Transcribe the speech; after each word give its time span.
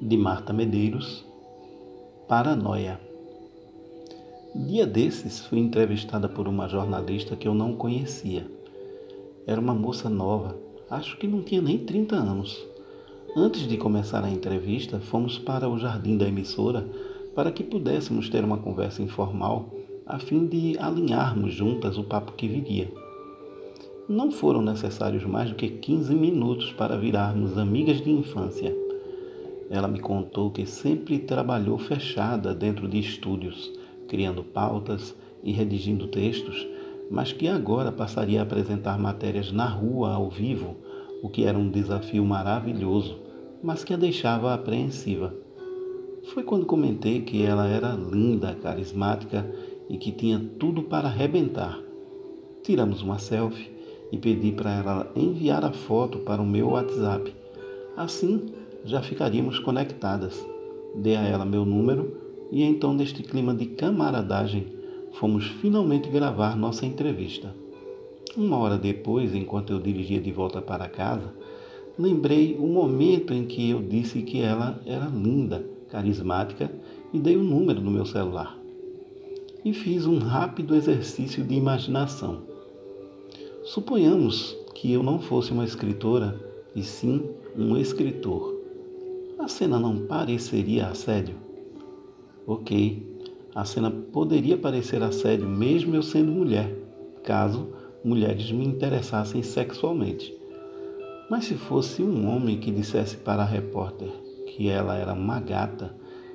de 0.00 0.16
Marta 0.16 0.52
Medeiros, 0.52 1.24
Paranoia. 2.28 3.00
Dia 4.54 4.86
desses 4.86 5.40
fui 5.40 5.58
entrevistada 5.58 6.28
por 6.28 6.46
uma 6.46 6.68
jornalista 6.68 7.34
que 7.34 7.48
eu 7.48 7.54
não 7.54 7.74
conhecia. 7.74 8.46
Era 9.46 9.60
uma 9.60 9.74
moça 9.74 10.10
nova, 10.10 10.54
acho 10.90 11.16
que 11.16 11.26
não 11.26 11.42
tinha 11.42 11.62
nem 11.62 11.78
30 11.78 12.14
anos. 12.14 12.62
Antes 13.34 13.66
de 13.66 13.78
começar 13.78 14.22
a 14.22 14.30
entrevista, 14.30 15.00
fomos 15.00 15.38
para 15.38 15.68
o 15.68 15.78
jardim 15.78 16.18
da 16.18 16.28
emissora 16.28 16.86
para 17.34 17.50
que 17.50 17.64
pudéssemos 17.64 18.28
ter 18.28 18.44
uma 18.44 18.58
conversa 18.58 19.02
informal 19.02 19.70
a 20.06 20.18
fim 20.18 20.46
de 20.46 20.78
alinharmos 20.78 21.54
juntas 21.54 21.96
o 21.96 22.04
papo 22.04 22.32
que 22.32 22.46
viria. 22.46 22.92
Não 24.06 24.30
foram 24.30 24.60
necessários 24.60 25.24
mais 25.24 25.48
do 25.48 25.56
que 25.56 25.68
15 25.68 26.14
minutos 26.14 26.70
para 26.72 26.98
virarmos 26.98 27.56
amigas 27.56 28.00
de 28.00 28.10
infância. 28.10 28.85
Ela 29.70 29.88
me 29.88 29.98
contou 29.98 30.50
que 30.50 30.64
sempre 30.64 31.18
trabalhou 31.18 31.78
fechada 31.78 32.54
dentro 32.54 32.88
de 32.88 32.98
estúdios, 32.98 33.72
criando 34.08 34.44
pautas 34.44 35.14
e 35.42 35.52
redigindo 35.52 36.06
textos, 36.06 36.66
mas 37.10 37.32
que 37.32 37.48
agora 37.48 37.90
passaria 37.90 38.40
a 38.40 38.42
apresentar 38.42 38.98
matérias 38.98 39.52
na 39.52 39.66
rua, 39.66 40.12
ao 40.12 40.30
vivo, 40.30 40.76
o 41.22 41.28
que 41.28 41.44
era 41.44 41.58
um 41.58 41.70
desafio 41.70 42.24
maravilhoso, 42.24 43.18
mas 43.62 43.82
que 43.82 43.94
a 43.94 43.96
deixava 43.96 44.54
apreensiva. 44.54 45.34
Foi 46.32 46.42
quando 46.42 46.66
comentei 46.66 47.22
que 47.22 47.44
ela 47.44 47.66
era 47.66 47.92
linda, 47.92 48.54
carismática 48.54 49.48
e 49.88 49.96
que 49.96 50.10
tinha 50.10 50.38
tudo 50.58 50.82
para 50.82 51.08
arrebentar. 51.08 51.78
Tiramos 52.62 53.02
uma 53.02 53.18
selfie 53.18 53.70
e 54.10 54.18
pedi 54.18 54.52
para 54.52 54.72
ela 54.72 55.12
enviar 55.14 55.64
a 55.64 55.72
foto 55.72 56.18
para 56.18 56.42
o 56.42 56.46
meu 56.46 56.70
WhatsApp. 56.70 57.32
Assim, 57.96 58.46
já 58.86 59.02
ficaríamos 59.02 59.58
conectadas. 59.58 60.46
Dei 60.94 61.16
a 61.16 61.22
ela 61.22 61.44
meu 61.44 61.64
número 61.64 62.16
e 62.50 62.62
então, 62.62 62.94
neste 62.94 63.22
clima 63.22 63.54
de 63.54 63.66
camaradagem, 63.66 64.66
fomos 65.14 65.46
finalmente 65.46 66.08
gravar 66.08 66.56
nossa 66.56 66.86
entrevista. 66.86 67.54
Uma 68.36 68.58
hora 68.58 68.78
depois, 68.78 69.34
enquanto 69.34 69.72
eu 69.72 69.80
dirigia 69.80 70.20
de 70.20 70.30
volta 70.30 70.62
para 70.62 70.88
casa, 70.88 71.32
lembrei 71.98 72.56
o 72.58 72.66
momento 72.66 73.34
em 73.34 73.44
que 73.44 73.70
eu 73.70 73.82
disse 73.82 74.22
que 74.22 74.40
ela 74.40 74.80
era 74.86 75.06
linda, 75.06 75.66
carismática 75.90 76.70
e 77.12 77.18
dei 77.18 77.36
o 77.36 77.42
número 77.42 77.80
no 77.80 77.90
meu 77.90 78.06
celular. 78.06 78.56
E 79.64 79.72
fiz 79.72 80.06
um 80.06 80.18
rápido 80.18 80.76
exercício 80.76 81.42
de 81.42 81.54
imaginação. 81.54 82.42
Suponhamos 83.64 84.56
que 84.74 84.92
eu 84.92 85.02
não 85.02 85.18
fosse 85.18 85.50
uma 85.50 85.64
escritora 85.64 86.40
e 86.74 86.82
sim 86.82 87.24
um 87.56 87.76
escritor. 87.76 88.55
A 89.46 89.48
cena 89.48 89.78
não 89.78 89.98
pareceria 90.06 90.88
assédio? 90.88 91.36
Ok, 92.48 93.22
a 93.54 93.64
cena 93.64 93.92
poderia 93.92 94.58
parecer 94.58 95.00
assédio 95.00 95.48
mesmo 95.48 95.94
eu 95.94 96.02
sendo 96.02 96.32
mulher, 96.32 96.74
caso 97.22 97.68
mulheres 98.04 98.50
me 98.50 98.66
interessassem 98.66 99.44
sexualmente. 99.44 100.36
Mas 101.30 101.44
se 101.44 101.54
fosse 101.54 102.02
um 102.02 102.28
homem 102.28 102.58
que 102.58 102.72
dissesse 102.72 103.16
para 103.18 103.42
a 103.42 103.46
repórter 103.46 104.08
que 104.48 104.68
ela 104.68 104.96
era 104.96 105.12
uma 105.12 105.38
gata, 105.38 105.94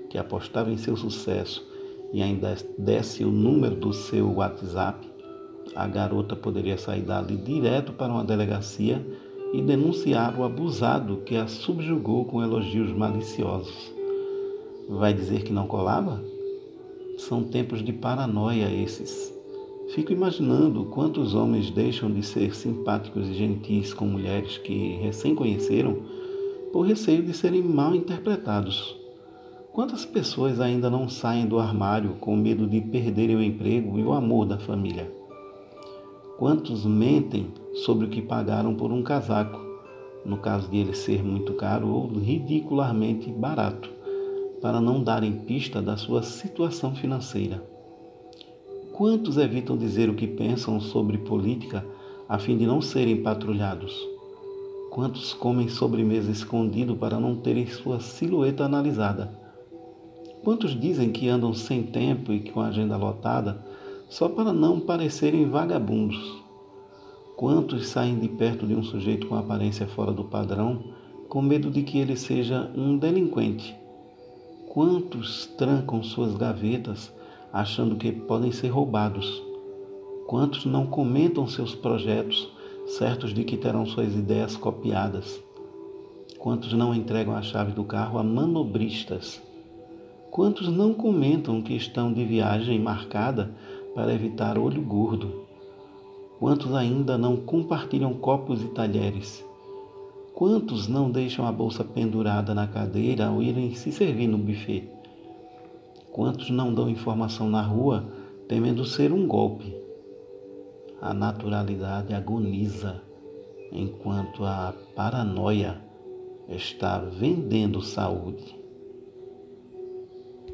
que 0.10 0.18
apostava 0.18 0.72
em 0.72 0.78
seu 0.78 0.96
sucesso 0.96 1.68
e 2.14 2.22
ainda 2.22 2.56
desse 2.78 3.26
o 3.26 3.30
número 3.30 3.76
do 3.76 3.92
seu 3.92 4.36
WhatsApp, 4.36 5.06
a 5.76 5.86
garota 5.86 6.34
poderia 6.34 6.78
sair 6.78 7.02
dali 7.02 7.36
direto 7.36 7.92
para 7.92 8.14
uma 8.14 8.24
delegacia 8.24 9.06
e 9.54 9.62
denunciar 9.62 10.40
o 10.40 10.44
abusado 10.44 11.18
que 11.26 11.36
a 11.36 11.48
subjugou 11.48 12.26
com 12.26 12.42
elogios 12.42 12.92
maliciosos. 12.92 13.94
Vai 14.90 15.14
dizer 15.14 15.44
que 15.44 15.52
não 15.52 15.68
colava? 15.68 16.24
São 17.18 17.44
tempos 17.44 17.84
de 17.84 17.92
paranoia 17.92 18.74
esses. 18.74 19.34
Fico 19.94 20.14
imaginando 20.14 20.86
quantos 20.86 21.36
homens 21.36 21.70
deixam 21.70 22.10
de 22.10 22.24
ser 22.24 22.56
simpáticos 22.56 23.28
e 23.28 23.34
gentis 23.34 23.94
com 23.94 24.06
mulheres 24.06 24.58
que 24.58 24.98
recém 25.02 25.36
conheceram 25.36 25.98
por 26.72 26.84
receio 26.84 27.22
de 27.22 27.34
serem 27.34 27.62
mal 27.62 27.94
interpretados. 27.94 28.96
Quantas 29.74 30.06
pessoas 30.06 30.60
ainda 30.60 30.90
não 30.90 31.10
saem 31.10 31.46
do 31.46 31.60
armário 31.60 32.16
com 32.20 32.36
medo 32.36 32.68
de 32.68 32.80
perderem 32.82 33.36
o 33.36 33.44
emprego 33.44 34.00
e 34.00 34.04
o 34.04 34.14
amor 34.14 34.46
da 34.46 34.58
família? 34.58 35.21
Quantos 36.42 36.88
mentem 36.88 37.54
sobre 37.86 38.08
o 38.08 38.10
que 38.10 38.20
pagaram 38.20 38.74
por 38.74 38.92
um 38.92 39.04
casaco, 39.04 39.60
no 40.26 40.38
caso 40.38 40.68
de 40.72 40.78
ele 40.78 40.96
ser 40.96 41.24
muito 41.24 41.54
caro 41.54 41.88
ou 41.88 42.08
ridicularmente 42.08 43.30
barato, 43.30 43.88
para 44.60 44.82
não 44.82 45.04
darem 45.04 45.34
pista 45.34 45.80
da 45.84 45.96
sua 45.98 46.24
situação 46.24 46.96
financeira? 46.96 47.64
Quantos 48.92 49.38
evitam 49.38 49.78
dizer 49.78 50.10
o 50.10 50.16
que 50.16 50.26
pensam 50.26 50.82
sobre 50.82 51.20
política 51.20 51.86
a 52.28 52.40
fim 52.40 52.58
de 52.58 52.66
não 52.66 52.82
serem 52.82 53.22
patrulhados? 53.22 53.96
Quantos 54.90 55.36
comem 55.36 55.68
sobremesa 55.70 56.32
escondido 56.32 56.96
para 56.96 57.20
não 57.20 57.36
terem 57.36 57.68
sua 57.68 58.00
silhueta 58.00 58.66
analisada? 58.66 59.32
Quantos 60.44 60.72
dizem 60.72 61.12
que 61.12 61.30
andam 61.30 61.54
sem 61.54 61.84
tempo 61.84 62.34
e 62.34 62.40
com 62.50 62.62
a 62.62 62.70
agenda 62.70 62.98
lotada 62.98 63.64
só 64.12 64.28
para 64.28 64.52
não 64.52 64.78
parecerem 64.78 65.50
vagabundos? 65.50 66.44
Quantos 67.38 67.88
saem 67.88 68.20
de 68.20 68.28
perto 68.28 68.68
de 68.68 68.76
um 68.76 68.84
sujeito 68.84 69.26
com 69.26 69.36
aparência 69.36 69.88
fora 69.88 70.12
do 70.12 70.26
padrão 70.26 70.84
com 71.30 71.42
medo 71.42 71.72
de 71.72 71.82
que 71.82 71.98
ele 71.98 72.18
seja 72.18 72.70
um 72.76 72.98
delinquente? 72.98 73.74
Quantos 74.68 75.46
trancam 75.58 76.04
suas 76.04 76.36
gavetas 76.36 77.10
achando 77.54 77.96
que 77.96 78.12
podem 78.12 78.52
ser 78.52 78.68
roubados? 78.68 79.42
Quantos 80.28 80.66
não 80.66 80.88
comentam 80.88 81.48
seus 81.48 81.74
projetos 81.74 82.52
certos 82.88 83.34
de 83.34 83.46
que 83.46 83.56
terão 83.56 83.86
suas 83.86 84.14
ideias 84.14 84.58
copiadas? 84.58 85.42
Quantos 86.38 86.74
não 86.74 86.94
entregam 86.94 87.34
a 87.34 87.42
chave 87.42 87.72
do 87.72 87.86
carro 87.86 88.20
a 88.20 88.24
manobristas? 88.24 89.42
Quantos 90.30 90.70
não 90.70 90.94
comentam 90.94 91.62
que 91.62 91.74
estão 91.74 92.12
de 92.12 92.24
viagem 92.24 92.80
marcada 92.80 93.54
para 93.94 94.14
evitar 94.14 94.58
olho 94.58 94.82
gordo? 94.82 95.46
Quantos 96.40 96.74
ainda 96.74 97.18
não 97.18 97.38
compartilham 97.38 98.14
copos 98.14 98.64
e 98.64 98.68
talheres? 98.70 99.46
Quantos 100.34 100.88
não 100.88 101.12
deixam 101.12 101.46
a 101.46 101.52
bolsa 101.52 101.84
pendurada 101.84 102.56
na 102.56 102.68
cadeira 102.68 103.28
ao 103.28 103.44
irem 103.44 103.76
se 103.76 103.92
servir 103.92 104.28
no 104.28 104.38
buffet? 104.38 104.90
Quantos 106.12 106.50
não 106.50 106.74
dão 106.74 106.90
informação 106.90 107.50
na 107.50 107.62
rua 107.62 108.06
temendo 108.48 108.84
ser 108.86 109.14
um 109.14 109.28
golpe? 109.28 109.76
A 111.02 111.14
naturalidade 111.14 112.14
agoniza 112.14 113.02
enquanto 113.72 114.44
a 114.44 114.74
paranoia 114.96 115.82
está 116.50 117.00
vendendo 117.00 117.82
saúde. 117.82 118.61